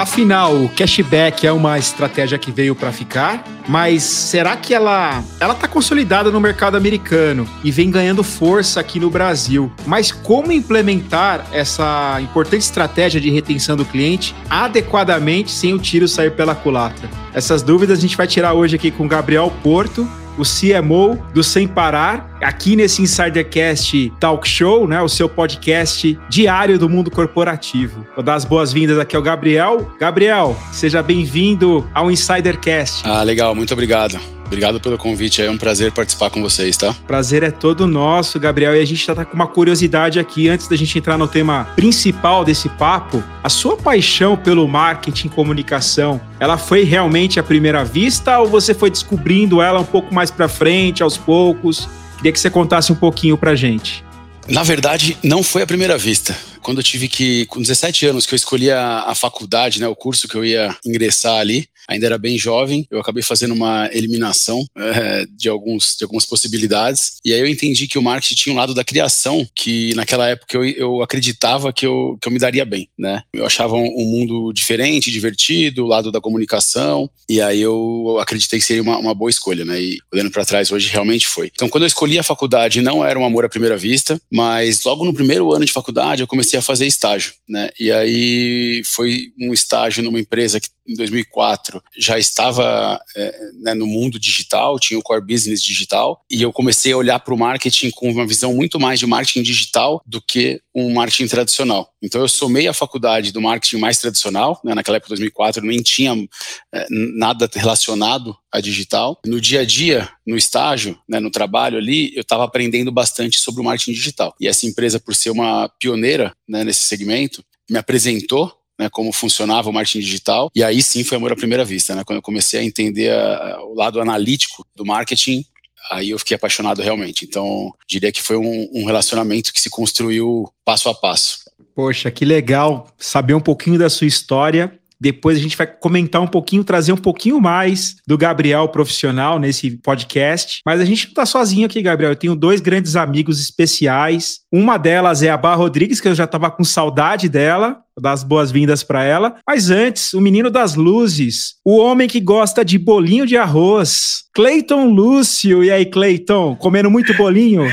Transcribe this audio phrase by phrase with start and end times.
[0.00, 5.54] Afinal, o cashback é uma estratégia que veio para ficar, mas será que ela ela
[5.54, 9.70] tá consolidada no mercado americano e vem ganhando força aqui no Brasil?
[9.84, 16.30] Mas como implementar essa importante estratégia de retenção do cliente adequadamente sem o tiro sair
[16.30, 17.06] pela culatra?
[17.34, 20.08] Essas dúvidas a gente vai tirar hoje aqui com Gabriel Porto,
[20.40, 26.78] o CMO do Sem Parar, aqui nesse Insidercast Talk Show, né, o seu podcast diário
[26.78, 28.06] do mundo corporativo.
[28.14, 29.92] Vou dar as boas-vindas aqui ao Gabriel.
[29.98, 33.02] Gabriel, seja bem-vindo ao Insidercast.
[33.04, 34.39] Ah, legal, muito obrigado.
[34.50, 36.92] Obrigado pelo convite, é um prazer participar com vocês, tá?
[37.06, 38.74] Prazer é todo nosso, Gabriel.
[38.74, 42.44] E a gente tá com uma curiosidade aqui, antes da gente entrar no tema principal
[42.44, 43.22] desse papo.
[43.44, 48.74] A sua paixão pelo marketing e comunicação, ela foi realmente à primeira vista ou você
[48.74, 51.88] foi descobrindo ela um pouco mais para frente, aos poucos?
[52.16, 54.04] Queria que você contasse um pouquinho pra gente.
[54.48, 58.34] Na verdade, não foi à primeira vista quando eu tive que, com 17 anos, que
[58.34, 62.16] eu escolhi a, a, faculdade, né, o curso que eu ia ingressar ali, ainda era
[62.16, 67.40] bem jovem, eu acabei fazendo uma eliminação é, de, alguns, de algumas possibilidades, e aí
[67.40, 71.02] eu entendi que o marketing tinha um lado da criação, que naquela época eu, eu
[71.02, 73.22] acreditava que eu, que eu me daria bem, né?
[73.32, 78.60] Eu achava um, um mundo diferente, divertido, o lado da comunicação, e aí eu acreditei
[78.60, 79.80] que seria uma, uma boa escolha, né?
[79.80, 81.50] E olhando para trás hoje, realmente foi.
[81.52, 85.04] Então, quando eu escolhi a faculdade, não era um amor à primeira vista, mas logo
[85.04, 87.70] no primeiro ano de faculdade, eu comecei a fazer estágio, né?
[87.78, 93.86] E aí foi um estágio numa empresa que em 2004 já estava é, né, no
[93.86, 97.90] mundo digital, tinha o core business digital, e eu comecei a olhar para o marketing
[97.90, 101.92] com uma visão muito mais de marketing digital do que um marketing tradicional.
[102.02, 106.14] Então eu somei a faculdade do marketing mais tradicional, né, naquela época 2004 nem tinha
[106.72, 109.20] é, nada relacionado a digital.
[109.24, 113.60] No dia a dia, no estágio, né, no trabalho ali, eu estava aprendendo bastante sobre
[113.60, 114.34] o marketing digital.
[114.40, 119.68] E essa empresa, por ser uma pioneira né, nesse segmento, me apresentou né, como funcionava
[119.68, 120.50] o marketing digital.
[120.54, 122.02] E aí sim foi amor à primeira vista, né?
[122.02, 125.44] Quando eu comecei a entender a, o lado analítico do marketing,
[125.90, 127.26] aí eu fiquei apaixonado realmente.
[127.26, 131.40] Então, diria que foi um, um relacionamento que se construiu passo a passo.
[131.74, 136.26] Poxa, que legal saber um pouquinho da sua história depois a gente vai comentar um
[136.26, 140.60] pouquinho, trazer um pouquinho mais do Gabriel profissional nesse podcast.
[140.64, 142.12] Mas a gente não está sozinho aqui, Gabriel.
[142.12, 144.40] Eu tenho dois grandes amigos especiais.
[144.52, 148.24] Uma delas é a Bar Rodrigues, que eu já estava com saudade dela dar as
[148.24, 149.36] boas-vindas para ela.
[149.46, 154.86] Mas antes, o menino das luzes, o homem que gosta de bolinho de arroz, Cleiton
[154.86, 155.64] Lúcio.
[155.64, 157.64] E aí, Cleiton, comendo muito bolinho?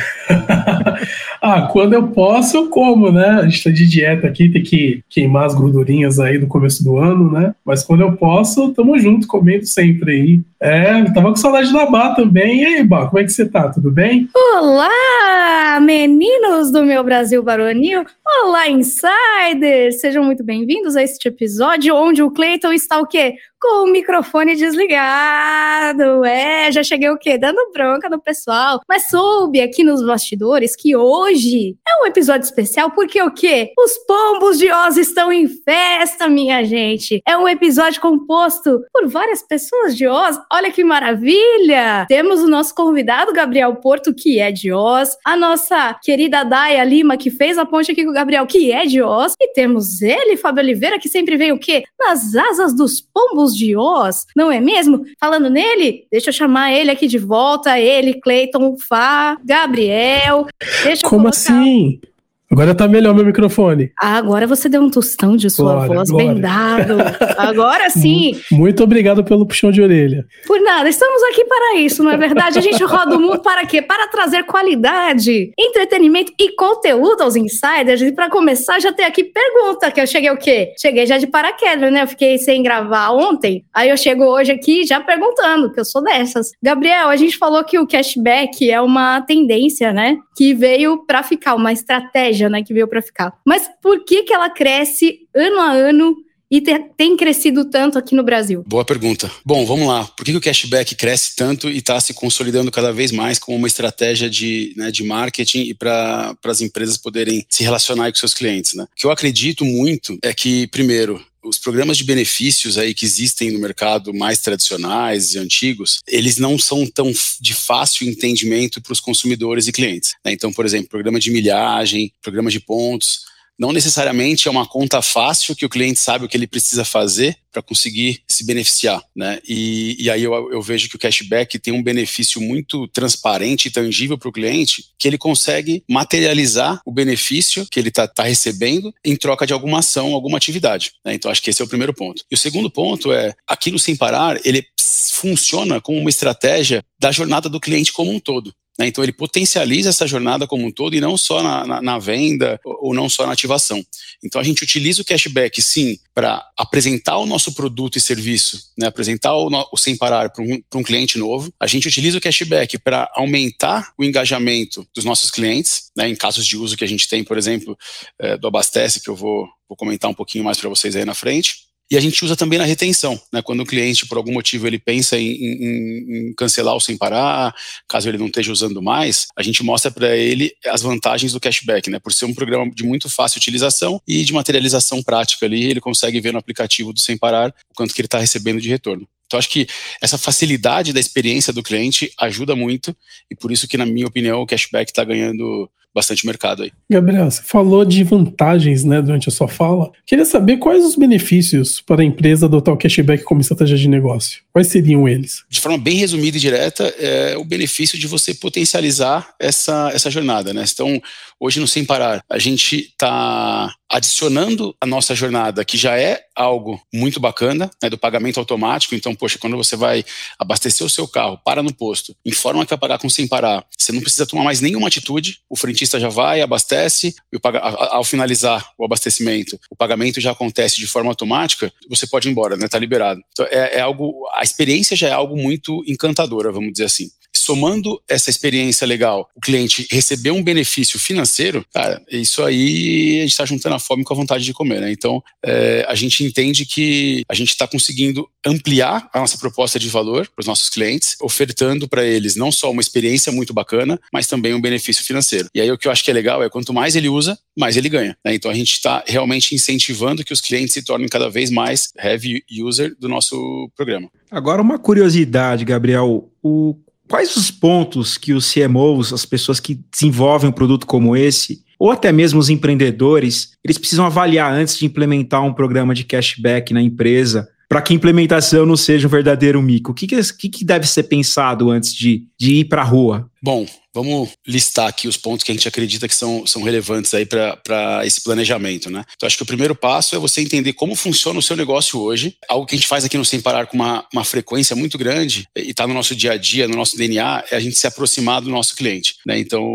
[1.42, 3.28] ah, quando eu posso, eu como, né?
[3.42, 6.98] A gente tá de dieta aqui, tem que queimar as gordurinhas aí do começo do
[6.98, 7.54] ano, né?
[7.64, 10.42] Mas quando eu posso, tamo junto, comendo sempre aí.
[10.60, 12.64] É, tava com saudade da Bá também.
[12.64, 13.70] E aí, Bá, como é que você tá?
[13.70, 14.28] Tudo bem?
[14.36, 18.04] Olá, meninos do meu Brasil Baronil.
[18.44, 20.00] Olá, insiders!
[20.00, 23.36] Sejam muito bem-vindos a este episódio onde o Cleiton está o quê?
[23.60, 26.24] com o microfone desligado.
[26.26, 27.38] É, já cheguei o quê?
[27.38, 28.82] Dando bronca no pessoal.
[28.88, 33.72] Mas soube aqui nos bastidores que hoje é um episódio especial porque o quê?
[33.78, 37.22] Os pombos de Oz estão em festa, minha gente.
[37.28, 40.40] É um episódio composto por várias pessoas de Oz.
[40.52, 42.06] Olha que maravilha!
[42.08, 47.18] Temos o nosso convidado Gabriel Porto, que é de Oz, a nossa querida Daya Lima,
[47.18, 50.38] que fez a ponte aqui com o Gabriel, que é de Oz, e temos ele,
[50.38, 51.84] Fábio Oliveira, que sempre vem o quê?
[52.00, 55.06] Nas asas dos pombos de Oz, não é mesmo?
[55.20, 60.48] Falando nele, deixa eu chamar ele aqui de volta, ele, Cleiton, Fá, Gabriel.
[60.84, 62.00] Deixa Como assim?
[62.50, 63.92] Agora tá melhor meu microfone.
[64.02, 66.34] Ah, agora você deu um tostão de sua glória, voz glória.
[66.34, 66.98] bem dado.
[67.38, 68.40] Agora sim.
[68.50, 70.26] Muito obrigado pelo puxão de orelha.
[70.46, 72.58] Por nada, estamos aqui para isso, não é verdade?
[72.58, 73.82] A gente roda o mundo para quê?
[73.82, 78.02] Para trazer qualidade, entretenimento e conteúdo aos insiders.
[78.02, 80.74] E para começar, já tem aqui pergunta, que eu cheguei o quê?
[80.80, 82.04] Cheguei já de paraquedas, né?
[82.04, 83.66] Eu fiquei sem gravar ontem.
[83.74, 86.52] Aí eu chego hoje aqui já perguntando, que eu sou dessas.
[86.64, 90.18] Gabriel, a gente falou que o cashback é uma tendência, né?
[90.38, 93.34] Que veio para ficar, uma estratégia estratégia, né, que veio para ficar.
[93.46, 96.16] Mas por que que ela cresce ano a ano
[96.50, 96.62] e
[96.96, 98.64] tem crescido tanto aqui no Brasil?
[98.66, 99.30] Boa pergunta.
[99.46, 100.06] Bom, vamos lá.
[100.06, 103.58] Por que, que o cashback cresce tanto e está se consolidando cada vez mais como
[103.58, 108.34] uma estratégia de, né, de marketing e para as empresas poderem se relacionar com seus
[108.34, 108.76] clientes?
[108.76, 108.84] Né?
[108.84, 113.52] O que eu acredito muito é que, primeiro, os programas de benefícios aí que existem
[113.52, 119.00] no mercado mais tradicionais e antigos, eles não são tão de fácil entendimento para os
[119.00, 120.14] consumidores e clientes.
[120.24, 120.34] Né?
[120.34, 123.27] Então, por exemplo, programa de milhagem, programa de pontos,
[123.58, 127.38] não necessariamente é uma conta fácil que o cliente sabe o que ele precisa fazer
[127.52, 129.40] para conseguir se beneficiar, né?
[129.48, 133.72] E, e aí eu, eu, vejo que o cashback tem um benefício muito transparente e
[133.72, 138.94] tangível para o cliente, que ele consegue materializar o benefício que ele está tá recebendo
[139.04, 140.92] em troca de alguma ação, alguma atividade.
[141.04, 141.16] Né?
[141.16, 142.24] Então acho que esse é o primeiro ponto.
[142.30, 144.64] E o segundo ponto é, aqui no Sem Parar, ele
[145.12, 148.54] funciona como uma estratégia da jornada do cliente como um todo.
[148.80, 148.88] Né?
[148.88, 152.60] Então ele potencializa essa jornada como um todo e não só na, na, na venda
[152.64, 153.84] ou não só na ativação.
[154.24, 158.88] Então a gente utiliza o cashback sim para apresentar o nosso produto e serviço, né?
[158.88, 161.52] apresentar o, o sem parar para um, um, cliente novo.
[161.60, 166.08] A gente utiliza o cashback para aumentar o engajamento dos nossos clientes, né?
[166.08, 167.78] em casos de uso que a gente tem, por exemplo,
[168.20, 171.14] é, do Abastece, que eu vou, vou comentar um pouquinho mais para vocês aí na
[171.14, 171.67] frente.
[171.90, 173.42] E a gente usa também na retenção, né?
[173.42, 177.56] Quando o cliente, por algum motivo, ele pensa em, em, em cancelar o sem parar,
[177.88, 181.90] caso ele não esteja usando mais, a gente mostra para ele as vantagens do cashback,
[181.90, 182.00] né?
[182.00, 186.20] Por ser um programa de muito fácil utilização e de materialização prática ali, ele consegue
[186.20, 189.08] ver no aplicativo do sem parar o quanto que ele está recebendo de retorno.
[189.28, 189.68] Então, acho que
[190.02, 192.96] essa facilidade da experiência do cliente ajuda muito
[193.30, 196.72] e por isso que, na minha opinião, o cashback está ganhando bastante mercado aí.
[196.88, 199.92] Gabriel, você falou de vantagens né, durante a sua fala.
[200.06, 204.42] Queria saber quais os benefícios para a empresa adotar o cashback como estratégia de negócio.
[204.54, 205.44] Quais seriam eles?
[205.50, 210.54] De forma bem resumida e direta, é o benefício de você potencializar essa, essa jornada.
[210.54, 210.64] Né?
[210.72, 211.02] Então,
[211.40, 216.82] hoje no Sem Parar, a gente está adicionando a nossa jornada, que já é algo
[216.94, 218.94] muito bacana, né, do pagamento automático.
[218.94, 220.04] Então, poxa, quando você vai
[220.38, 223.92] abastecer o seu carro, para no posto, informa que vai pagar com sem parar, você
[223.92, 228.84] não precisa tomar mais nenhuma atitude, o frentista já vai, abastece, e ao finalizar o
[228.84, 232.68] abastecimento, o pagamento já acontece de forma automática, você pode ir embora, né?
[232.68, 233.22] Tá liberado.
[233.32, 237.10] Então, é, é algo, a experiência já é algo muito encantadora, vamos dizer assim
[237.48, 243.32] somando essa experiência legal, o cliente receber um benefício financeiro, cara, isso aí a gente
[243.32, 244.92] está juntando a fome com a vontade de comer, né?
[244.92, 249.88] Então, é, a gente entende que a gente está conseguindo ampliar a nossa proposta de
[249.88, 254.28] valor para os nossos clientes, ofertando para eles não só uma experiência muito bacana, mas
[254.28, 255.48] também um benefício financeiro.
[255.56, 257.78] E aí o que eu acho que é legal é quanto mais ele usa, mais
[257.78, 258.18] ele ganha.
[258.26, 258.36] Né?
[258.36, 262.44] Então a gente está realmente incentivando que os clientes se tornem cada vez mais heavy
[262.62, 264.10] user do nosso programa.
[264.30, 266.76] Agora uma curiosidade, Gabriel, o
[267.08, 271.92] Quais os pontos que os CMOs, as pessoas que desenvolvem um produto como esse, ou
[271.92, 276.82] até mesmo os empreendedores, eles precisam avaliar antes de implementar um programa de cashback na
[276.82, 279.92] empresa, para que a implementação não seja um verdadeiro mico?
[279.92, 283.30] O que, que, que deve ser pensado antes de, de ir para a rua?
[283.42, 283.66] Bom,
[283.98, 288.06] Vamos listar aqui os pontos que a gente acredita que são, são relevantes aí para
[288.06, 289.04] esse planejamento, né?
[289.16, 292.38] Então, acho que o primeiro passo é você entender como funciona o seu negócio hoje,
[292.48, 295.48] algo que a gente faz aqui no Sem Parar com uma, uma frequência muito grande
[295.58, 298.40] e está no nosso dia a dia, no nosso DNA, é a gente se aproximar
[298.40, 299.40] do nosso cliente, né?
[299.40, 299.66] Então,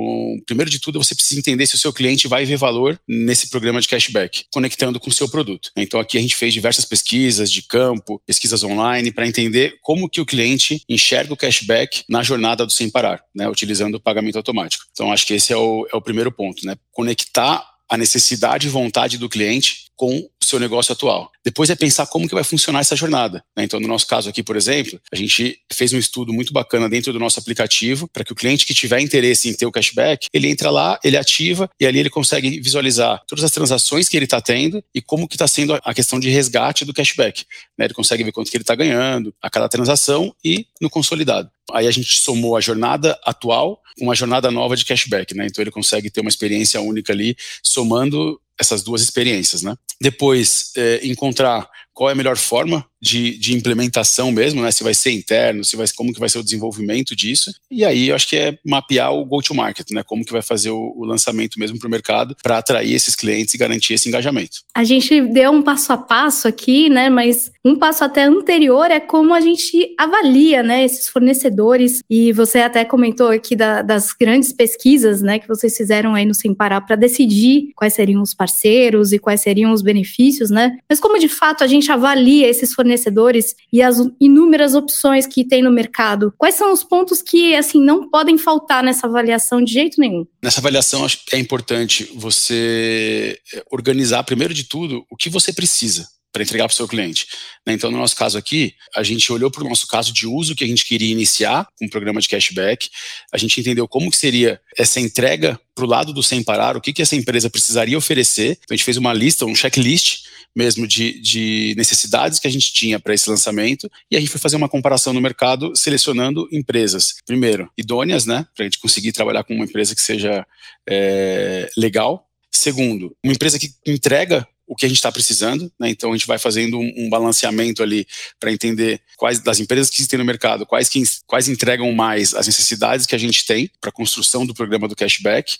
[0.47, 3.81] primeiro de tudo, você precisa entender se o seu cliente vai ver valor nesse programa
[3.81, 5.71] de cashback, conectando com o seu produto.
[5.77, 10.21] Então, aqui a gente fez diversas pesquisas de campo, pesquisas online, para entender como que
[10.21, 13.49] o cliente enxerga o cashback na jornada do Sem Parar, né?
[13.49, 14.85] Utilizando o pagamento automático.
[14.93, 16.77] Então, acho que esse é o, é o primeiro ponto, né?
[16.91, 21.31] Conectar a necessidade e vontade do cliente com o seu negócio atual.
[21.45, 23.45] Depois é pensar como que vai funcionar essa jornada.
[23.57, 23.65] Né?
[23.65, 27.13] Então, no nosso caso aqui, por exemplo, a gente fez um estudo muito bacana dentro
[27.13, 30.49] do nosso aplicativo para que o cliente que tiver interesse em ter o cashback, ele
[30.49, 34.41] entra lá, ele ativa e ali ele consegue visualizar todas as transações que ele está
[34.41, 37.45] tendo e como que está sendo a questão de resgate do cashback.
[37.79, 37.87] Né?
[37.87, 41.51] Ele consegue ver quanto que ele está ganhando a cada transação e no consolidado.
[41.73, 45.47] Aí a gente somou a jornada atual com uma jornada nova de cashback, né?
[45.47, 49.77] Então ele consegue ter uma experiência única ali, somando essas duas experiências, né?
[50.01, 54.71] Depois, é, encontrar qual é a melhor forma de, de implementação mesmo, né?
[54.71, 57.53] Se vai ser interno, se vai como que vai ser o desenvolvimento disso.
[57.69, 60.05] E aí eu acho que é mapear o go-to-market, né?
[60.05, 63.55] Como que vai fazer o, o lançamento mesmo para o mercado para atrair esses clientes
[63.55, 64.59] e garantir esse engajamento.
[64.73, 67.11] A gente deu um passo a passo aqui, né?
[67.11, 70.85] Mas um passo até anterior é como a gente avalia, né?
[70.85, 72.05] Esses fornecedores.
[72.09, 75.41] E você até comentou aqui da, das grandes pesquisas, né?
[75.41, 79.41] Que vocês fizeram aí no Sem Parar para decidir quais seriam os parceiros e quais
[79.41, 80.77] seriam os benefícios, né?
[80.89, 85.45] Mas como de fato a gente avalia esses fornecedores fornecedores e as inúmeras opções que
[85.45, 89.73] tem no mercado, quais são os pontos que assim não podem faltar nessa avaliação de
[89.73, 90.27] jeito nenhum?
[90.43, 93.39] Nessa avaliação acho que é importante você
[93.71, 97.27] organizar primeiro de tudo o que você precisa para entregar para o seu cliente.
[97.67, 97.75] Né?
[97.75, 100.65] Então, no nosso caso aqui, a gente olhou para o nosso caso de uso que
[100.65, 102.89] a gente queria iniciar com um programa de cashback,
[103.31, 106.81] a gente entendeu como que seria essa entrega para o lado do sem parar, o
[106.81, 108.53] que, que essa empresa precisaria oferecer.
[108.53, 110.23] Então, a gente fez uma lista, um checklist
[110.55, 114.39] mesmo de, de necessidades que a gente tinha para esse lançamento e a gente foi
[114.39, 119.45] fazer uma comparação no mercado, selecionando empresas, primeiro, idôneas, né, para a gente conseguir trabalhar
[119.45, 120.47] com uma empresa que seja
[120.87, 125.91] é, legal, Segundo, uma empresa que entrega o que a gente está precisando, né?
[125.91, 128.07] Então a gente vai fazendo um, um balanceamento ali
[128.39, 132.47] para entender quais das empresas que existem no mercado, quais que, quais entregam mais as
[132.47, 135.59] necessidades que a gente tem para a construção do programa do cashback.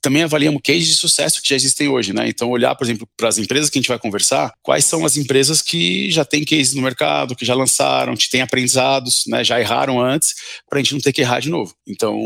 [0.00, 2.28] Também avaliamos cases de sucesso que já existem hoje, né?
[2.28, 5.16] Então olhar, por exemplo, para as empresas que a gente vai conversar, quais são as
[5.16, 9.42] empresas que já têm cases no mercado, que já lançaram, que têm aprendizados, né?
[9.42, 10.34] Já erraram antes,
[10.68, 11.74] para a gente não ter que errar de novo.
[11.86, 12.20] Então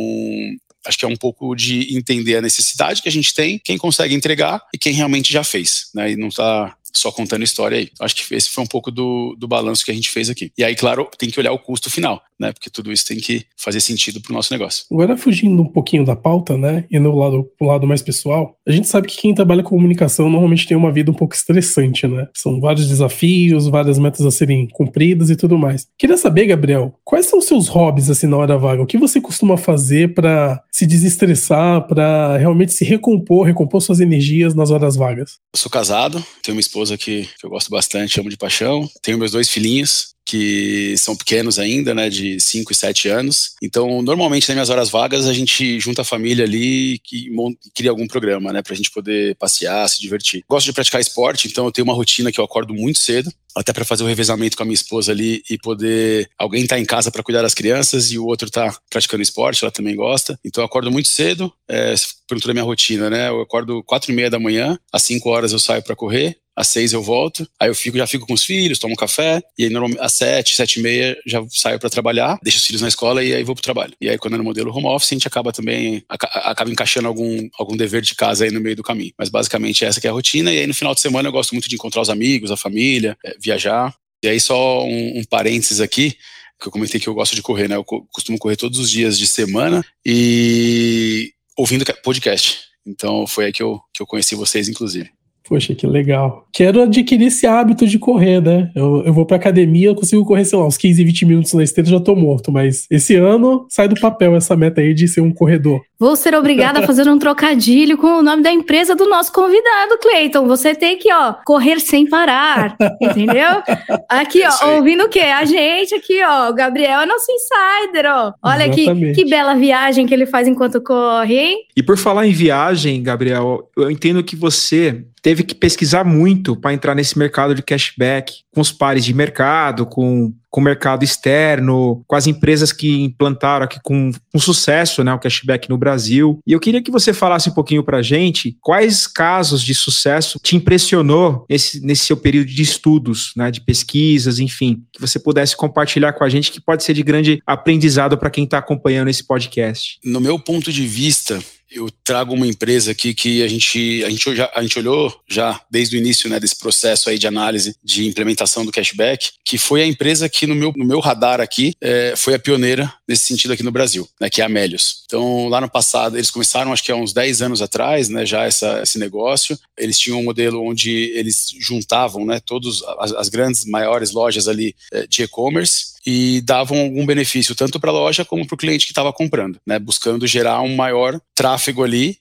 [0.87, 4.15] Acho que é um pouco de entender a necessidade que a gente tem, quem consegue
[4.15, 6.13] entregar e quem realmente já fez, né?
[6.13, 7.89] E não está só contando história aí.
[8.01, 10.51] Acho que esse foi um pouco do, do balanço que a gente fez aqui.
[10.59, 12.53] E aí, claro, tem que olhar o custo final, né?
[12.53, 14.85] Porque tudo isso tem que fazer sentido para o nosso negócio.
[14.91, 16.85] Agora, fugindo um pouquinho da pauta, né?
[16.91, 20.31] E no lado, pro lado mais pessoal, a gente sabe que quem trabalha com comunicação
[20.31, 22.29] normalmente tem uma vida um pouco estressante, né?
[22.35, 25.87] São vários desafios, várias metas a serem cumpridas e tudo mais.
[25.99, 28.83] Queria saber, Gabriel, quais são os seus hobbies assim na hora vaga?
[28.83, 34.55] O que você costuma fazer para se desestressar, para realmente se recompor, recompor suas energias
[34.55, 35.39] nas horas vagas?
[35.55, 38.89] Eu sou casado, tenho uma esposa esposa que, que eu gosto bastante, amo de paixão.
[39.03, 43.55] Tenho meus dois filhinhos, que são pequenos ainda, né, de 5 e 7 anos.
[43.63, 47.31] Então, normalmente nas minhas horas vagas a gente junta a família ali e
[47.75, 50.43] cria algum programa, né, pra gente poder passear, se divertir.
[50.49, 53.73] Gosto de praticar esporte, então eu tenho uma rotina que eu acordo muito cedo, até
[53.73, 57.11] para fazer o revezamento com a minha esposa ali e poder alguém tá em casa
[57.11, 60.39] para cuidar das crianças e o outro tá praticando esporte, ela também gosta.
[60.45, 61.95] Então eu acordo muito cedo, é,
[62.29, 63.29] perguntou da minha rotina, né?
[63.29, 66.69] Eu acordo quatro e meia da manhã, às 5 horas eu saio para correr, às
[66.69, 69.65] seis eu volto, aí eu fico, já fico com os filhos, tomo um café, e
[69.65, 72.89] aí normalmente às sete, sete e meia já saio para trabalhar, deixo os filhos na
[72.89, 73.93] escola e aí vou pro trabalho.
[74.01, 77.49] E aí quando é no modelo home office, a gente acaba também, acaba encaixando algum,
[77.59, 79.13] algum dever de casa aí no meio do caminho.
[79.19, 81.53] Mas basicamente essa que é a rotina, e aí no final de semana eu gosto
[81.53, 83.95] muito de encontrar os amigos, a família, é, viajar.
[84.23, 86.17] E aí só um, um parênteses aqui,
[86.59, 87.77] que eu comentei que eu gosto de correr, né?
[87.77, 92.61] Eu costumo correr todos os dias de semana e ouvindo podcast.
[92.87, 95.11] Então foi aí que eu, que eu conheci vocês, inclusive.
[95.49, 96.45] Poxa, que legal.
[96.53, 98.71] Quero adquirir esse hábito de correr, né?
[98.75, 101.63] Eu, eu vou pra academia, eu consigo correr, sei lá, uns 15, 20 minutos na
[101.63, 102.51] esteira já tô morto.
[102.51, 105.81] Mas esse ano sai do papel essa meta aí de ser um corredor.
[105.99, 109.99] Vou ser obrigada a fazer um trocadilho com o nome da empresa do nosso convidado,
[110.01, 110.47] Cleiton.
[110.47, 113.63] Você tem que, ó, correr sem parar, entendeu?
[114.09, 115.21] Aqui, ó, ouvindo o quê?
[115.21, 118.33] A gente aqui, ó, o Gabriel é nosso insider, ó.
[118.43, 121.59] Olha que, que bela viagem que ele faz enquanto corre, hein?
[121.77, 126.73] E por falar em viagem, Gabriel, eu entendo que você teve que pesquisar muito para
[126.73, 132.03] entrar nesse mercado de cashback, com os pares de mercado, com, com o mercado externo,
[132.07, 136.41] com as empresas que implantaram aqui com, com sucesso né, o cashback no Brasil.
[136.47, 140.39] E eu queria que você falasse um pouquinho para a gente quais casos de sucesso
[140.43, 145.57] te impressionou nesse, nesse seu período de estudos, né, de pesquisas, enfim, que você pudesse
[145.57, 149.25] compartilhar com a gente, que pode ser de grande aprendizado para quem está acompanhando esse
[149.25, 149.99] podcast.
[150.05, 151.39] No meu ponto de vista,
[151.77, 155.61] eu trago uma empresa aqui que a gente, a gente, já, a gente olhou já
[155.71, 159.83] desde o início né, desse processo aí de análise de implementação do cashback, que foi
[159.83, 163.53] a empresa que no meu, no meu radar aqui é, foi a pioneira nesse sentido
[163.53, 165.03] aqui no Brasil, né, que é a Amélios.
[165.05, 168.45] Então, lá no passado, eles começaram, acho que há uns 10 anos atrás, né, já
[168.45, 169.59] essa, esse negócio.
[169.77, 174.75] Eles tinham um modelo onde eles juntavam né, todas as, as grandes, maiores lojas ali
[174.93, 178.87] é, de e-commerce e davam algum benefício tanto para a loja como para o cliente
[178.87, 182.19] que estava comprando, né, buscando gerar um maior tráfego ali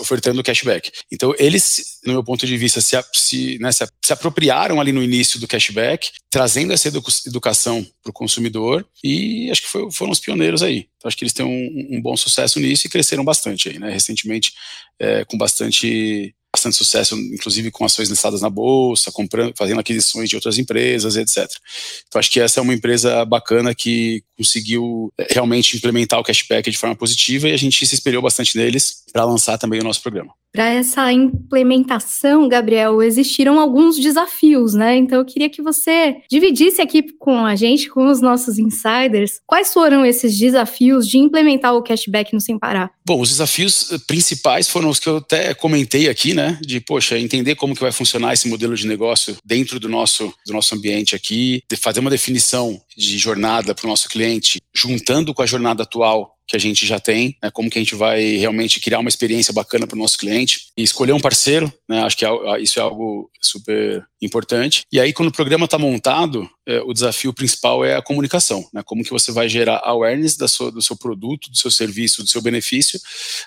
[0.00, 0.90] ofertando cashback.
[1.12, 5.02] Então, eles, no meu ponto de vista, se, se, né, se, se apropriaram ali no
[5.02, 10.10] início do cashback, trazendo essa edu educação para o consumidor e acho que foi, foram
[10.10, 10.88] os pioneiros aí.
[10.96, 13.90] Então, acho que eles têm um, um, bom sucesso nisso e cresceram bastante aí, né?
[13.90, 14.54] Recentemente,
[14.98, 16.34] é, com bastante
[16.68, 21.50] bastante sucesso, inclusive com ações listadas na bolsa, comprando, fazendo aquisições de outras empresas, etc.
[22.06, 26.70] Então acho que essa é uma empresa bacana que conseguiu é, realmente implementar o cashback
[26.70, 30.00] de forma positiva e a gente se espelhou bastante neles para lançar também o nosso
[30.00, 30.32] programa.
[30.52, 34.96] Para essa implementação, Gabriel, existiram alguns desafios, né?
[34.96, 39.72] Então eu queria que você dividisse aqui com a gente, com os nossos insiders, quais
[39.72, 42.90] foram esses desafios de implementar o cashback no Sem Parar?
[43.06, 46.58] Bom, os desafios eh, principais foram os que eu até comentei aqui, né?
[46.62, 50.52] De, poxa, entender como que vai funcionar esse modelo de negócio dentro do nosso, do
[50.52, 55.40] nosso ambiente aqui, de fazer uma definição de jornada para o nosso cliente, juntando com
[55.40, 58.80] a jornada atual que a gente já tem, né, como que a gente vai realmente
[58.80, 62.24] criar uma experiência bacana para o nosso cliente e escolher um parceiro, né, acho que
[62.24, 64.82] é, isso é algo super importante.
[64.90, 68.82] E aí, quando o programa está montado, é, o desafio principal é a comunicação, né,
[68.84, 72.28] como que você vai gerar awareness da sua, do seu produto, do seu serviço, do
[72.28, 72.98] seu benefício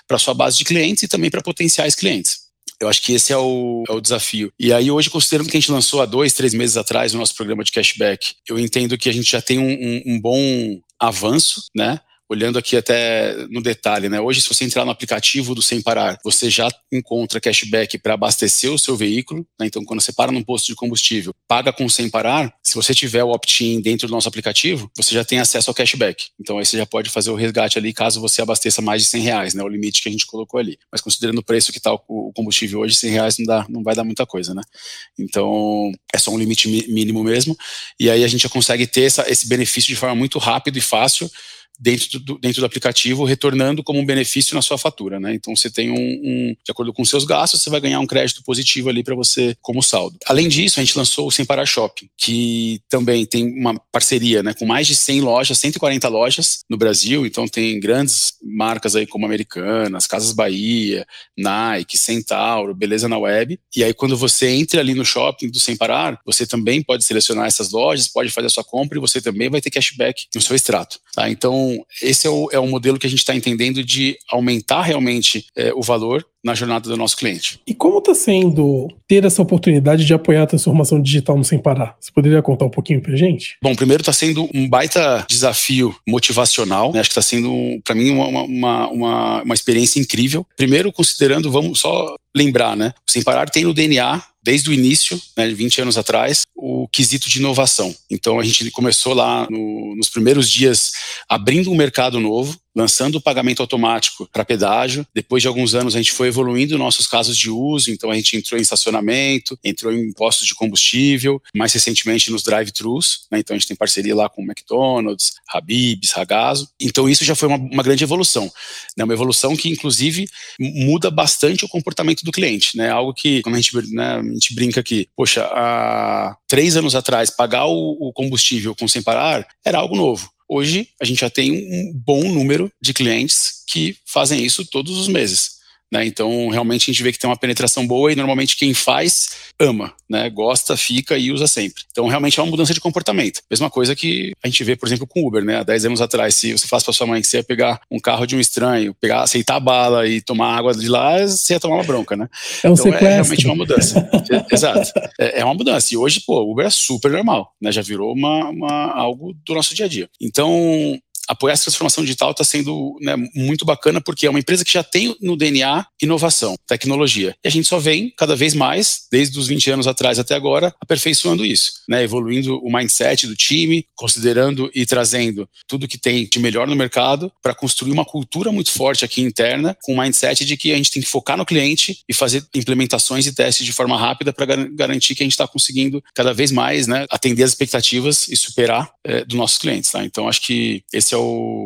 [0.06, 2.41] para sua base de clientes e também para potenciais clientes.
[2.82, 4.52] Eu acho que esse é o, é o, desafio.
[4.58, 7.32] E aí, hoje, considerando que a gente lançou há dois, três meses atrás o nosso
[7.36, 11.62] programa de cashback, eu entendo que a gente já tem um, um, um bom avanço,
[11.72, 12.00] né?
[12.32, 14.20] Olhando aqui até no detalhe, né?
[14.20, 18.72] Hoje, se você entrar no aplicativo do Sem Parar, você já encontra cashback para abastecer
[18.72, 19.46] o seu veículo.
[19.60, 19.66] Né?
[19.66, 23.22] Então, quando você para num posto de combustível, paga com Sem Parar, se você tiver
[23.22, 26.28] o opt-in dentro do nosso aplicativo, você já tem acesso ao cashback.
[26.40, 29.22] Então, aí você já pode fazer o resgate ali caso você abasteça mais de 100
[29.22, 29.62] reais, né?
[29.62, 30.78] O limite que a gente colocou ali.
[30.90, 33.94] Mas considerando o preço que está o combustível hoje, 100 reais não, dá, não vai
[33.94, 34.62] dar muita coisa, né?
[35.18, 37.54] Então, é só um limite mínimo mesmo.
[38.00, 40.80] E aí a gente já consegue ter essa, esse benefício de forma muito rápida e
[40.80, 41.30] fácil
[41.78, 45.34] dentro do, dentro do aplicativo, retornando como um benefício na sua fatura, né?
[45.34, 48.42] Então você tem um, um de acordo com seus gastos, você vai ganhar um crédito
[48.44, 50.16] positivo ali para você como saldo.
[50.26, 54.54] Além disso, a gente lançou o Sem Parar Shopping, que também tem uma parceria, né,
[54.54, 59.26] com mais de 100 lojas, 140 lojas no Brasil, então tem grandes marcas aí como
[59.26, 63.58] Americanas, Casas Bahia, Nike, Centauro, Beleza na Web.
[63.74, 67.46] E aí quando você entra ali no shopping do Sem Parar, você também pode selecionar
[67.46, 70.54] essas lojas, pode fazer a sua compra e você também vai ter cashback no seu
[70.54, 71.28] extrato, tá?
[71.62, 75.46] Então esse é o, é o modelo que a gente está entendendo de aumentar realmente
[75.56, 77.60] é, o valor na jornada do nosso cliente.
[77.64, 81.96] E como está sendo ter essa oportunidade de apoiar a transformação digital no Sem Parar?
[82.00, 83.56] Você poderia contar um pouquinho para gente?
[83.62, 86.98] Bom, primeiro está sendo um baita desafio motivacional, né?
[86.98, 90.44] acho que está sendo, para mim, uma, uma, uma, uma experiência incrível.
[90.56, 92.92] Primeiro, considerando, vamos só lembrar, né?
[93.08, 97.28] O Sem Parar tem no DNA desde o início, né, 20 anos atrás, o quesito
[97.28, 97.94] de inovação.
[98.10, 100.92] Então a gente começou lá no, nos primeiros dias
[101.28, 105.06] abrindo um mercado novo, lançando o pagamento automático para pedágio.
[105.14, 108.36] Depois de alguns anos, a gente foi evoluindo nossos casos de uso, então a gente
[108.36, 113.38] entrou em estacionamento, entrou em postos de combustível, mais recentemente nos drive-thrus, né?
[113.38, 116.68] então a gente tem parceria lá com McDonald's, Habib's, Ragazo.
[116.80, 118.50] Então isso já foi uma, uma grande evolução,
[118.96, 119.04] né?
[119.04, 122.90] uma evolução que inclusive muda bastante o comportamento do cliente, né?
[122.90, 127.30] algo que, como a gente, né, a gente brinca aqui, poxa, há três anos atrás,
[127.30, 130.30] pagar o, o combustível com sem parar era algo novo.
[130.54, 135.08] Hoje, a gente já tem um bom número de clientes que fazem isso todos os
[135.08, 135.61] meses.
[135.92, 136.06] Né?
[136.06, 139.28] Então, realmente, a gente vê que tem uma penetração boa e normalmente quem faz
[139.60, 140.30] ama, né?
[140.30, 141.82] gosta, fica e usa sempre.
[141.90, 143.42] Então, realmente é uma mudança de comportamento.
[143.50, 145.44] Mesma coisa que a gente vê, por exemplo, com o Uber.
[145.44, 145.58] Né?
[145.58, 148.00] Há 10 anos atrás, se você falasse para sua mãe que você ia pegar um
[148.00, 151.60] carro de um estranho, pegar, aceitar a bala e tomar água de lá, você ia
[151.60, 152.16] tomar uma bronca.
[152.16, 152.26] Né?
[152.64, 153.06] É um então, sequestro.
[153.06, 154.10] é realmente uma mudança.
[154.50, 154.90] Exato.
[155.20, 155.92] É, é, uma mudança.
[155.92, 157.52] E hoje, pô, o Uber é super normal.
[157.60, 157.70] Né?
[157.70, 160.08] Já virou uma, uma, algo do nosso dia a dia.
[160.18, 160.98] Então,
[161.32, 164.82] apoiar essa transformação digital está sendo né, muito bacana porque é uma empresa que já
[164.82, 167.34] tem no DNA inovação, tecnologia.
[167.44, 170.74] E a gente só vem cada vez mais, desde os 20 anos atrás até agora,
[170.80, 176.38] aperfeiçoando isso, né, evoluindo o mindset do time, considerando e trazendo tudo que tem de
[176.38, 180.56] melhor no mercado para construir uma cultura muito forte aqui interna, com o mindset de
[180.56, 183.96] que a gente tem que focar no cliente e fazer implementações e testes de forma
[183.96, 187.50] rápida para gar garantir que a gente está conseguindo cada vez mais né, atender as
[187.50, 189.90] expectativas e superar é, dos nossos clientes.
[189.90, 190.04] Tá?
[190.04, 191.21] Então, acho que esse é o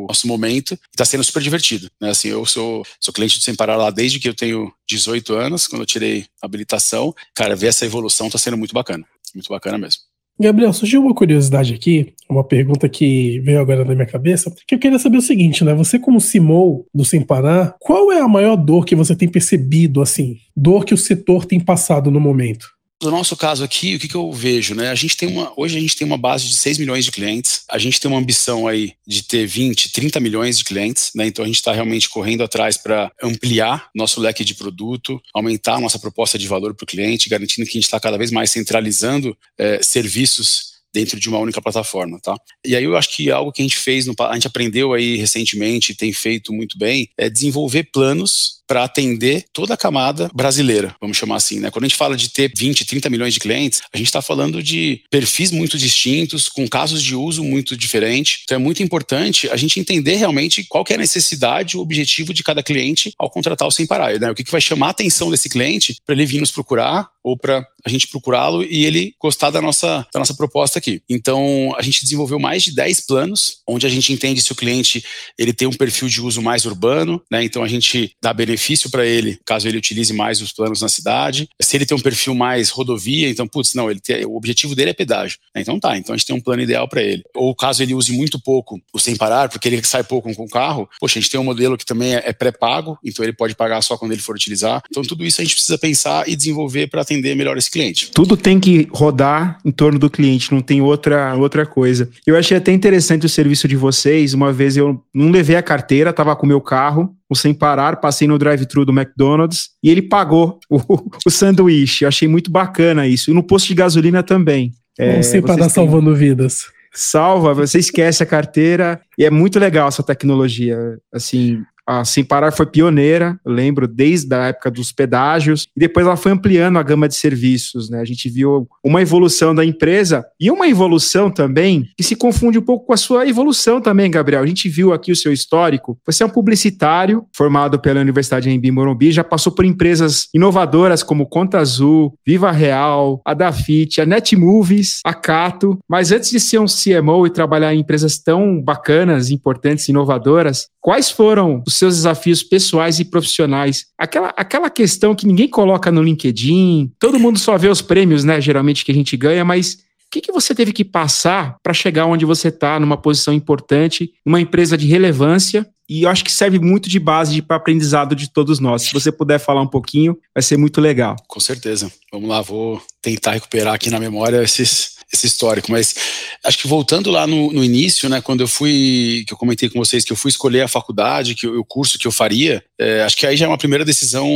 [0.07, 0.77] nosso momento.
[0.91, 1.89] Está sendo super divertido.
[1.99, 2.09] Né?
[2.09, 5.67] Assim, eu sou, sou cliente do Sem Parar lá desde que eu tenho 18 anos,
[5.67, 7.13] quando eu tirei a habilitação.
[7.35, 9.05] Cara, ver essa evolução está sendo muito bacana.
[9.33, 10.01] Muito bacana mesmo.
[10.39, 14.79] Gabriel, surgiu uma curiosidade aqui, uma pergunta que veio agora na minha cabeça, que eu
[14.79, 15.73] queria saber o seguinte, né?
[15.73, 19.99] Você como CMO do Sem Parar, qual é a maior dor que você tem percebido,
[19.99, 22.76] assim, dor que o setor tem passado no momento?
[23.01, 24.89] No nosso caso aqui, o que, que, eu vejo, né?
[24.89, 27.61] A gente tem uma, hoje a gente tem uma base de 6 milhões de clientes.
[27.69, 31.27] A gente tem uma ambição aí de ter 20, 30 milhões de clientes, né?
[31.27, 35.99] Então a gente está realmente correndo atrás para ampliar nosso leque de produto, aumentar nossa
[35.99, 39.37] proposta de valor para o cliente, garantindo que a gente está cada vez mais centralizando
[39.59, 42.35] é, serviços dentro de uma única plataforma, tá?
[42.65, 45.17] E aí eu acho que algo que a gente fez, no, a gente aprendeu aí
[45.17, 51.17] recentemente tem feito muito bem, é desenvolver planos para atender toda a camada brasileira, vamos
[51.17, 51.71] chamar assim, né?
[51.71, 54.61] Quando a gente fala de ter 20, 30 milhões de clientes, a gente está falando
[54.61, 58.41] de perfis muito distintos, com casos de uso muito diferentes.
[58.43, 62.43] Então é muito importante a gente entender realmente qual é a necessidade, o objetivo de
[62.43, 64.29] cada cliente ao contratar o Sem Parar, né?
[64.29, 67.37] O que, que vai chamar a atenção desse cliente para ele vir nos procurar ou
[67.37, 71.01] para a gente procurá-lo e ele gostar da nossa, da nossa proposta aqui.
[71.09, 75.03] Então, a gente desenvolveu mais de 10 planos, onde a gente entende se o cliente
[75.37, 77.43] ele tem um perfil de uso mais urbano, né?
[77.43, 80.89] Então, a gente dá benefício benefício para ele, caso ele utilize mais os planos na
[80.89, 81.47] cidade.
[81.61, 84.89] Se ele tem um perfil mais rodovia, então, putz, não, ele tem, o objetivo dele
[84.89, 85.37] é pedágio.
[85.55, 87.23] Então tá, então a gente tem um plano ideal para ele.
[87.35, 90.49] Ou caso ele use muito pouco o sem parar, porque ele sai pouco com o
[90.49, 93.55] carro, poxa, a gente tem um modelo que também é, é pré-pago, então ele pode
[93.55, 94.81] pagar só quando ele for utilizar.
[94.89, 98.11] Então tudo isso a gente precisa pensar e desenvolver para atender melhor esse cliente.
[98.11, 102.09] Tudo tem que rodar em torno do cliente, não tem outra, outra coisa.
[102.25, 104.33] Eu achei até interessante o serviço de vocês.
[104.33, 107.97] Uma vez eu não levei a carteira, estava com o meu carro, o sem parar,
[107.97, 110.79] passei no drive-thru do McDonald's e ele pagou o,
[111.25, 112.05] o sanduíche.
[112.05, 113.31] Eu achei muito bacana isso.
[113.31, 114.71] E no posto de gasolina também.
[114.97, 115.69] É, sem parar têm...
[115.69, 116.65] salvando vidas.
[116.93, 120.97] salva, você esquece a carteira e é muito legal essa tecnologia.
[121.13, 126.05] Assim, a Sem Parar foi pioneira, eu lembro, desde a época dos pedágios, e depois
[126.05, 128.01] ela foi ampliando a gama de serviços, né?
[128.01, 132.61] A gente viu uma evolução da empresa e uma evolução também que se confunde um
[132.61, 134.43] pouco com a sua evolução também, Gabriel.
[134.43, 135.97] A gente viu aqui o seu histórico.
[136.05, 141.25] Você é um publicitário formado pela Universidade em Morumbi, já passou por empresas inovadoras como
[141.25, 146.65] Conta Azul, Viva Real, a Dafit, a Netmovies, a Cato, mas antes de ser um
[146.65, 152.99] CMO e trabalhar em empresas tão bacanas, importantes, inovadoras, quais foram os seus desafios pessoais
[152.99, 153.85] e profissionais.
[153.97, 158.41] Aquela, aquela questão que ninguém coloca no LinkedIn, todo mundo só vê os prêmios, né,
[158.41, 159.73] geralmente que a gente ganha, mas
[160.07, 164.13] o que, que você teve que passar para chegar onde você está, numa posição importante,
[164.25, 165.67] numa empresa de relevância?
[165.89, 168.83] E eu acho que serve muito de base para aprendizado de todos nós.
[168.83, 171.15] Se você puder falar um pouquinho, vai ser muito legal.
[171.27, 171.91] Com certeza.
[172.11, 175.71] Vamos lá, vou tentar recuperar aqui na memória esses, esse histórico.
[175.71, 175.95] Mas
[176.43, 179.79] acho que voltando lá no, no, início, né, quando eu fui, que eu comentei com
[179.79, 183.17] vocês que eu fui escolher a faculdade, que o curso que eu faria, é, acho
[183.17, 184.27] que aí já é uma primeira decisão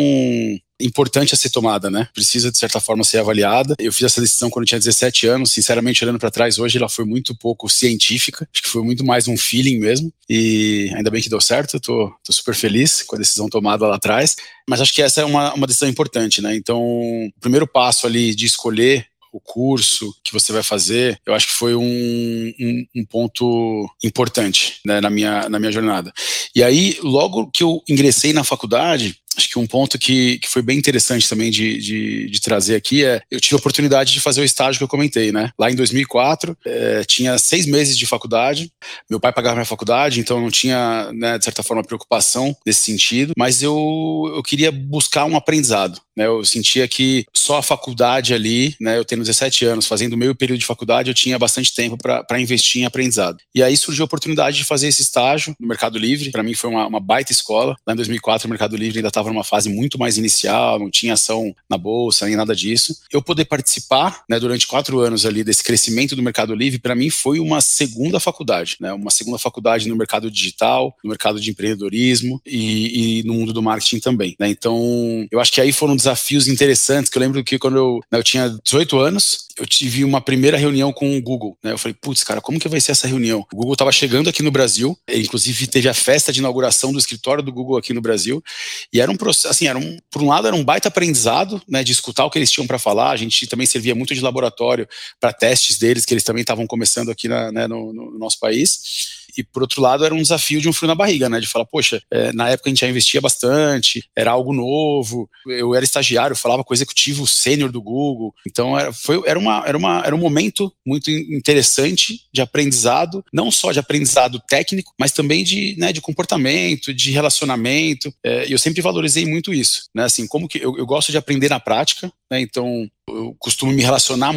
[0.80, 2.08] importante a ser tomada, né?
[2.14, 3.76] Precisa de certa forma ser avaliada.
[3.80, 6.90] Eu fiz essa decisão quando eu tinha 17 anos, sinceramente olhando para trás hoje, ela
[6.90, 10.12] foi muito pouco científica, acho que foi muito mais um feeling mesmo.
[10.30, 13.86] E ainda bem que deu certo, eu tô, tô super feliz com a decisão tomada
[13.86, 14.36] lá atrás.
[14.68, 16.56] Mas acho que essa é uma, uma decisão importante, né?
[16.56, 21.48] Então, o primeiro passo ali de escolher o curso que você vai fazer, eu acho
[21.48, 26.12] que foi um, um, um ponto importante né, na, minha, na minha jornada.
[26.56, 30.62] E aí, logo que eu ingressei na faculdade, Acho que um ponto que, que foi
[30.62, 34.42] bem interessante também de, de, de, trazer aqui é eu tive a oportunidade de fazer
[34.42, 35.52] o estágio que eu comentei, né?
[35.58, 38.72] Lá em 2004, é, tinha seis meses de faculdade.
[39.10, 43.34] Meu pai pagava minha faculdade, então não tinha, né, de certa forma, preocupação nesse sentido.
[43.38, 46.02] Mas eu, eu queria buscar um aprendizado.
[46.16, 46.26] Né?
[46.26, 48.98] Eu sentia que só a faculdade ali, né?
[48.98, 52.82] Eu tenho 17 anos, fazendo meio período de faculdade, eu tinha bastante tempo para investir
[52.82, 53.38] em aprendizado.
[53.56, 56.32] E aí surgiu a oportunidade de fazer esse estágio no Mercado Livre.
[56.32, 57.76] Para mim foi uma, uma baita escola.
[57.86, 60.90] Lá em 2004, o Mercado Livre ainda estava estava numa fase muito mais inicial, não
[60.90, 62.98] tinha ação na bolsa nem nada disso.
[63.12, 67.10] Eu poder participar, né, durante quatro anos ali desse crescimento do Mercado Livre, para mim
[67.10, 72.42] foi uma segunda faculdade, né, uma segunda faculdade no mercado digital, no mercado de empreendedorismo
[72.46, 74.36] e, e no mundo do marketing também.
[74.40, 74.50] Né?
[74.50, 78.18] Então, eu acho que aí foram desafios interessantes, que eu lembro que quando eu, né,
[78.20, 81.58] eu tinha 18 anos, eu tive uma primeira reunião com o Google.
[81.64, 81.72] Né?
[81.72, 83.46] Eu falei, putz, cara, como que vai ser essa reunião?
[83.52, 87.44] O Google estava chegando aqui no Brasil, inclusive teve a festa de inauguração do escritório
[87.44, 88.44] do Google aqui no Brasil,
[88.92, 91.84] e era um processo, assim, era um, por um lado era um baita aprendizado, né,
[91.84, 93.12] de escutar o que eles tinham para falar.
[93.12, 94.88] A gente também servia muito de laboratório
[95.20, 99.21] para testes deles, que eles também estavam começando aqui na, né, no, no nosso país
[99.38, 101.40] e por outro lado era um desafio de um frio na barriga, né?
[101.40, 105.74] De falar, poxa, é, na época a gente já investia bastante, era algo novo, eu
[105.76, 109.78] era estagiário, falava com o executivo sênior do Google, então era, foi, era, uma, era,
[109.78, 115.44] uma, era um momento muito interessante de aprendizado, não só de aprendizado técnico, mas também
[115.44, 120.04] de, né, de comportamento, de relacionamento, é, e eu sempre valorizei muito isso, né?
[120.04, 122.40] Assim, como que eu, eu gosto de aprender na prática, né?
[122.40, 124.34] Então, eu costumo me relacionar,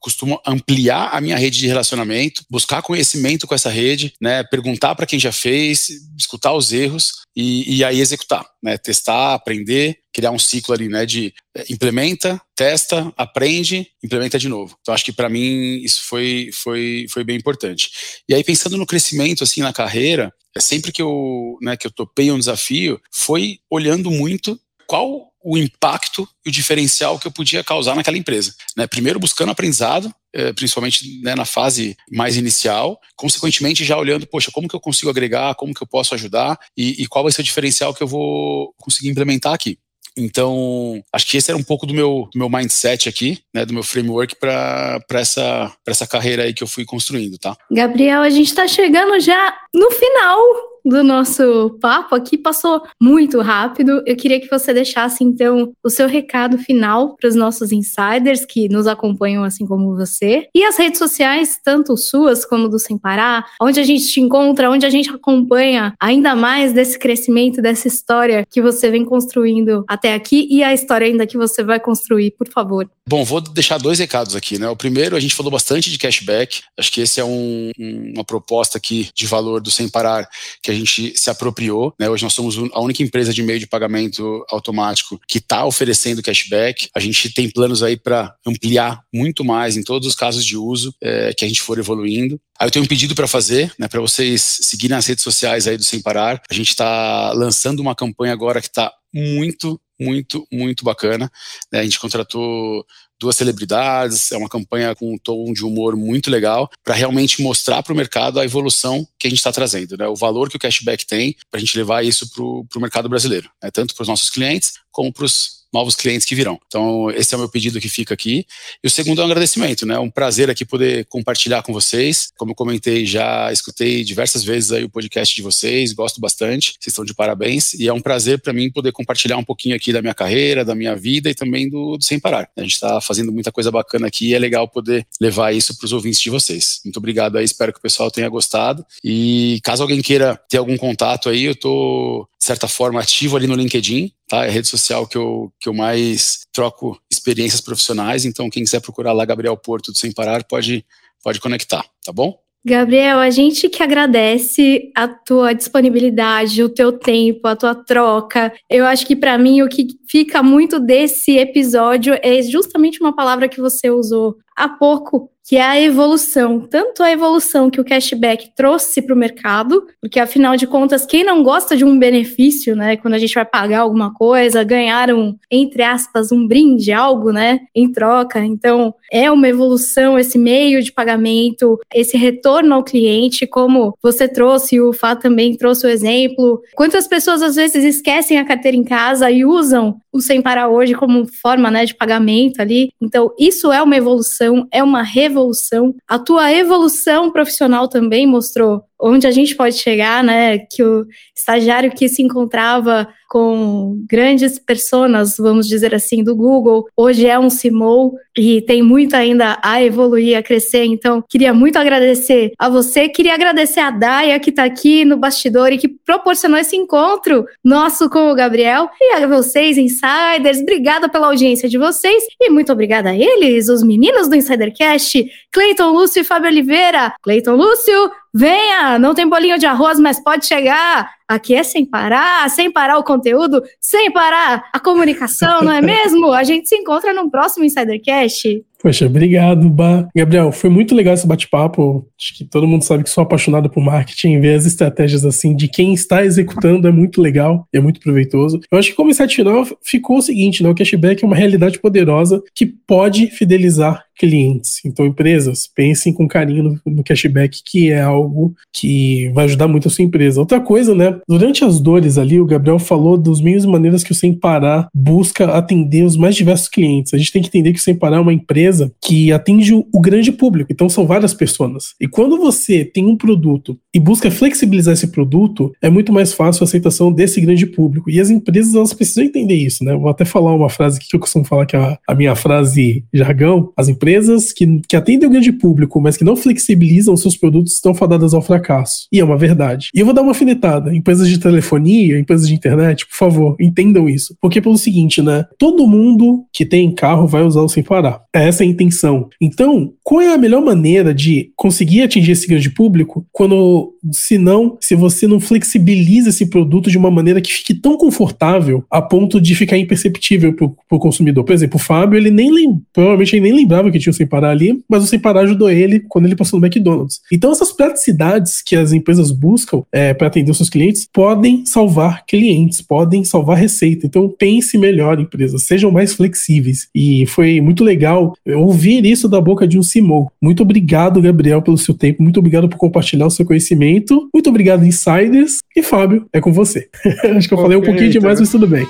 [0.00, 4.44] costumo ampliar a minha rede de relacionamento, buscar conhecimento com essa rede, né?
[4.44, 8.78] Perguntar para quem já fez, escutar os erros e, e aí executar, né?
[8.78, 11.04] Testar, aprender, criar um ciclo ali, né?
[11.04, 14.76] De é, implementa, testa, aprende, implementa de novo.
[14.80, 17.90] Então, acho que para mim isso foi, foi, foi bem importante.
[18.28, 21.90] E aí, pensando no crescimento, assim, na carreira, é sempre que eu, né, que eu
[21.90, 27.62] topei um desafio, foi olhando muito qual o impacto e o diferencial que eu podia
[27.62, 28.54] causar naquela empresa.
[28.74, 28.86] Né?
[28.86, 34.66] Primeiro buscando aprendizado, é, principalmente né, na fase mais inicial, consequentemente já olhando, poxa, como
[34.66, 37.44] que eu consigo agregar, como que eu posso ajudar e, e qual vai ser o
[37.44, 39.78] diferencial que eu vou conseguir implementar aqui.
[40.16, 43.74] Então, acho que esse era um pouco do meu, do meu mindset aqui, né, do
[43.74, 47.56] meu framework para essa, essa carreira aí que eu fui construindo, tá?
[47.70, 50.38] Gabriel, a gente está chegando já no final
[50.84, 54.02] do nosso papo aqui passou muito rápido.
[54.06, 58.68] Eu queria que você deixasse, então, o seu recado final para os nossos insiders que
[58.68, 63.46] nos acompanham, assim como você, e as redes sociais, tanto suas como do Sem Parar,
[63.60, 68.46] onde a gente te encontra, onde a gente acompanha ainda mais desse crescimento, dessa história
[68.50, 72.48] que você vem construindo até aqui e a história ainda que você vai construir, por
[72.48, 72.88] favor.
[73.06, 74.68] Bom, vou deixar dois recados aqui, né?
[74.68, 76.62] O primeiro, a gente falou bastante de cashback.
[76.78, 80.28] Acho que esse é um, uma proposta aqui de valor do Sem Parar
[80.62, 81.94] que a gente se apropriou.
[81.98, 82.08] Né?
[82.08, 86.88] Hoje nós somos a única empresa de meio de pagamento automático que está oferecendo cashback.
[86.94, 90.94] A gente tem planos aí para ampliar muito mais em todos os casos de uso
[91.00, 92.40] é, que a gente for evoluindo.
[92.58, 95.76] Aí eu tenho um pedido para fazer, né, para vocês seguirem as redes sociais aí
[95.76, 96.40] do Sem Parar.
[96.48, 101.30] A gente está lançando uma campanha agora que está muito, muito, muito bacana.
[101.72, 101.80] Né?
[101.80, 102.84] A gente contratou
[103.24, 107.82] duas celebridades, é uma campanha com um tom de humor muito legal para realmente mostrar
[107.82, 110.06] para o mercado a evolução que a gente está trazendo, né?
[110.06, 113.50] O valor que o cashback tem para a gente levar isso para o mercado brasileiro,
[113.62, 113.70] né?
[113.70, 116.58] tanto para os nossos clientes como para os novos clientes que virão.
[116.68, 118.46] Então, esse é o meu pedido que fica aqui.
[118.82, 119.98] E o segundo é um agradecimento, né?
[119.98, 122.28] Um prazer aqui poder compartilhar com vocês.
[122.38, 126.76] Como eu comentei, já escutei diversas vezes aí o podcast de vocês, gosto bastante.
[126.80, 129.92] Vocês estão de parabéns e é um prazer para mim poder compartilhar um pouquinho aqui
[129.92, 132.48] da minha carreira, da minha vida e também do, do Sem Parar.
[132.56, 135.86] A gente está fazendo muita coisa bacana aqui e é legal poder levar isso para
[135.86, 136.80] os ouvintes de vocês.
[136.84, 138.86] Muito obrigado aí, espero que o pessoal tenha gostado.
[139.02, 143.46] E caso alguém queira ter algum contato aí, eu estou de certa forma ativo ali
[143.46, 144.44] no LinkedIn, tá?
[144.44, 148.80] É a rede social que eu, que eu mais troco experiências profissionais, então quem quiser
[148.80, 150.84] procurar lá Gabriel Porto do Sem Parar pode,
[151.22, 152.38] pode conectar, tá bom?
[152.66, 158.50] Gabriel, a gente que agradece a tua disponibilidade, o teu tempo, a tua troca.
[158.70, 163.50] Eu acho que para mim o que fica muito desse episódio é justamente uma palavra
[163.50, 166.60] que você usou há pouco, que é a evolução.
[166.60, 171.22] Tanto a evolução que o cashback trouxe para o mercado, porque afinal de contas, quem
[171.22, 172.96] não gosta de um benefício, né?
[172.96, 177.60] Quando a gente vai pagar alguma coisa, ganhar um, entre aspas, um brinde, algo, né?
[177.74, 178.42] Em troca.
[178.42, 184.80] Então, é uma evolução esse meio de pagamento, esse retorno ao cliente, como você trouxe,
[184.80, 186.62] o Fá também trouxe o exemplo.
[186.74, 190.94] Quantas pessoas às vezes esquecem a carteira em casa e usam o Sem Parar hoje
[190.94, 192.90] como forma né, de pagamento ali?
[193.00, 195.94] Então, isso é uma evolução, é uma revolução.
[196.08, 200.58] A tua evolução profissional também mostrou onde a gente pode chegar, né?
[200.58, 207.26] Que o estagiário que se encontrava com grandes personas, vamos dizer assim, do Google, hoje
[207.26, 210.84] é um CMO e tem muito ainda a evoluir, a crescer.
[210.84, 215.72] Então, queria muito agradecer a você, queria agradecer a Daya que está aqui no bastidor
[215.72, 220.60] e que proporcionou esse encontro nosso com o Gabriel e a vocês, insiders.
[220.60, 225.90] Obrigada pela audiência de vocês e muito obrigada a eles, os meninos do Insidercast, Cleiton
[225.90, 227.12] Lúcio e Fábio Oliveira.
[227.20, 231.08] Cleiton Lúcio, Venha, não tem bolinho de arroz, mas pode chegar.
[231.28, 236.32] Aqui é sem parar, sem parar o conteúdo, sem parar a comunicação, não é mesmo?
[236.32, 238.62] A gente se encontra no próximo Insidercast.
[238.82, 240.06] Poxa, obrigado, Bah.
[240.14, 242.06] Gabriel, foi muito legal esse bate-papo.
[242.20, 244.38] Acho que todo mundo sabe que sou apaixonado por marketing.
[244.40, 248.60] Ver as estratégias assim de quem está executando é muito legal, é muito proveitoso.
[248.70, 250.68] Eu acho que como insight final ficou o seguinte, né?
[250.68, 254.80] O cashback é uma realidade poderosa que pode fidelizar clientes.
[254.84, 259.88] Então, empresas, pensem com carinho no, no, cashback, que é algo que vai ajudar muito
[259.88, 260.40] a sua empresa.
[260.40, 261.18] Outra coisa, né?
[261.28, 264.88] Durante as dores ali, o Gabriel falou dos meios e maneiras que o Sem Parar
[264.94, 267.12] busca atender os mais diversos clientes.
[267.14, 269.86] A gente tem que entender que o Sem Parar é uma empresa que atende o,
[269.92, 271.54] o grande público, então são várias pessoas.
[272.00, 276.62] E quando você tem um produto e busca flexibilizar esse produto, é muito mais fácil
[276.62, 278.10] a aceitação desse grande público.
[278.10, 279.94] E as empresas, elas precisam entender isso, né?
[279.94, 283.04] vou até falar uma frase que eu costumo falar, que é a, a minha frase
[283.12, 283.72] jargão.
[283.76, 287.72] As empresas empresas que, que atendem o grande público, mas que não flexibilizam seus produtos,
[287.72, 289.06] estão fadadas ao fracasso.
[289.10, 289.88] E é uma verdade.
[289.94, 290.94] E eu vou dar uma afinetada.
[290.94, 294.36] Empresas de telefonia, empresas de internet, por favor, entendam isso.
[294.40, 295.46] Porque pelo seguinte, né?
[295.58, 298.22] Todo mundo que tem carro vai usar o sem parar.
[298.32, 299.28] Essa é a intenção.
[299.40, 304.76] Então, qual é a melhor maneira de conseguir atingir esse grande público quando, se não,
[304.80, 309.40] se você não flexibiliza esse produto de uma maneira que fique tão confortável a ponto
[309.40, 311.44] de ficar imperceptível para o consumidor?
[311.44, 312.54] Por exemplo, o Fábio, ele nem
[312.92, 315.70] provavelmente ele nem lembrava que tinha o Sem Parar ali, mas o Sem Parar ajudou
[315.70, 317.20] ele quando ele passou no McDonald's.
[317.32, 322.24] Então, essas praticidades que as empresas buscam é, para atender os seus clientes podem salvar
[322.26, 324.06] clientes, podem salvar receita.
[324.06, 326.88] Então, pense melhor, empresas, sejam mais flexíveis.
[326.94, 330.26] E foi muito legal ouvir isso da boca de um Simon.
[330.40, 332.22] Muito obrigado, Gabriel, pelo seu tempo.
[332.22, 333.93] Muito obrigado por compartilhar o seu conhecimento.
[334.32, 335.58] Muito obrigado, Insiders.
[335.76, 336.88] E Fábio, é com você.
[337.36, 338.86] Acho que eu okay, falei um pouquinho demais, mas tudo bem.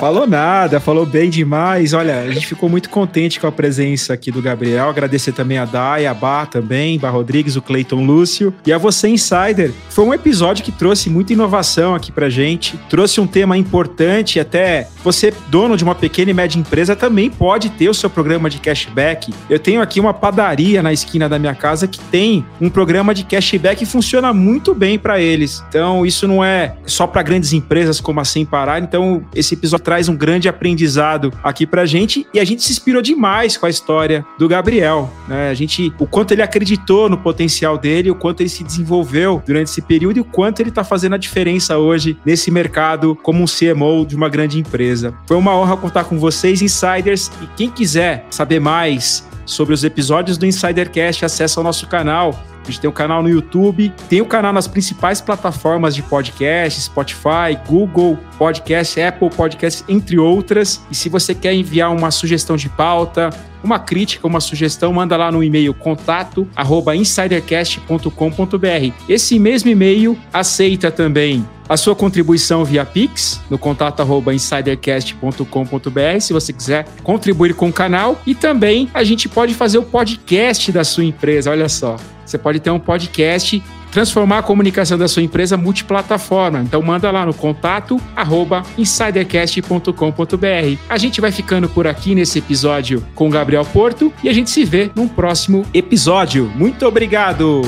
[0.00, 1.92] Falou nada, falou bem demais.
[1.92, 4.88] Olha, a gente ficou muito contente com a presença aqui do Gabriel.
[4.88, 9.08] Agradecer também a Dai, a Bá também, Bá Rodrigues, o Cleiton Lúcio e a você,
[9.08, 9.72] Insider.
[9.90, 14.40] Foi um episódio que trouxe muita inovação aqui pra gente, trouxe um tema importante.
[14.40, 18.50] Até você, dono de uma pequena e média empresa, também pode ter o seu programa
[18.50, 19.32] de cashback.
[19.48, 23.24] Eu tenho aqui uma padaria na esquina da minha casa que tem um programa de
[23.24, 25.62] cashback e funciona muito bem para eles.
[25.68, 28.82] Então, isso não é só para grandes empresas como a Sem Parar.
[28.82, 33.02] Então, esse episódio traz um grande aprendizado aqui pra gente e a gente se inspirou
[33.02, 35.50] demais com a história do Gabriel, né?
[35.50, 39.68] A gente, o quanto ele acreditou no potencial dele, o quanto ele se desenvolveu durante
[39.68, 43.46] esse período e o quanto ele tá fazendo a diferença hoje nesse mercado como um
[43.46, 45.14] CMO de uma grande empresa.
[45.26, 50.38] Foi uma honra contar com vocês, insiders, e quem quiser saber mais sobre os episódios
[50.38, 52.38] do Insidercast, acessa o nosso canal
[52.70, 56.80] Gente tem um canal no YouTube, tem o um canal nas principais plataformas de podcast,
[56.80, 60.80] Spotify, Google Podcast, Apple Podcast, entre outras.
[60.90, 63.30] E se você quer enviar uma sugestão de pauta,
[63.62, 68.94] uma crítica, uma sugestão, manda lá no e-mail contato arroba insidercast.com.br.
[69.08, 76.32] Esse mesmo e-mail aceita também a sua contribuição via Pix, no contato arroba insidercast.com.br, se
[76.32, 78.20] você quiser contribuir com o canal.
[78.26, 81.96] E também a gente pode fazer o podcast da sua empresa, olha só.
[82.30, 86.60] Você pode ter um podcast transformar a comunicação da sua empresa multiplataforma.
[86.60, 90.80] Então manda lá no contato arroba insidercast.com.br.
[90.88, 94.50] A gente vai ficando por aqui nesse episódio com o Gabriel Porto e a gente
[94.50, 96.50] se vê num próximo episódio.
[96.54, 97.62] Muito obrigado!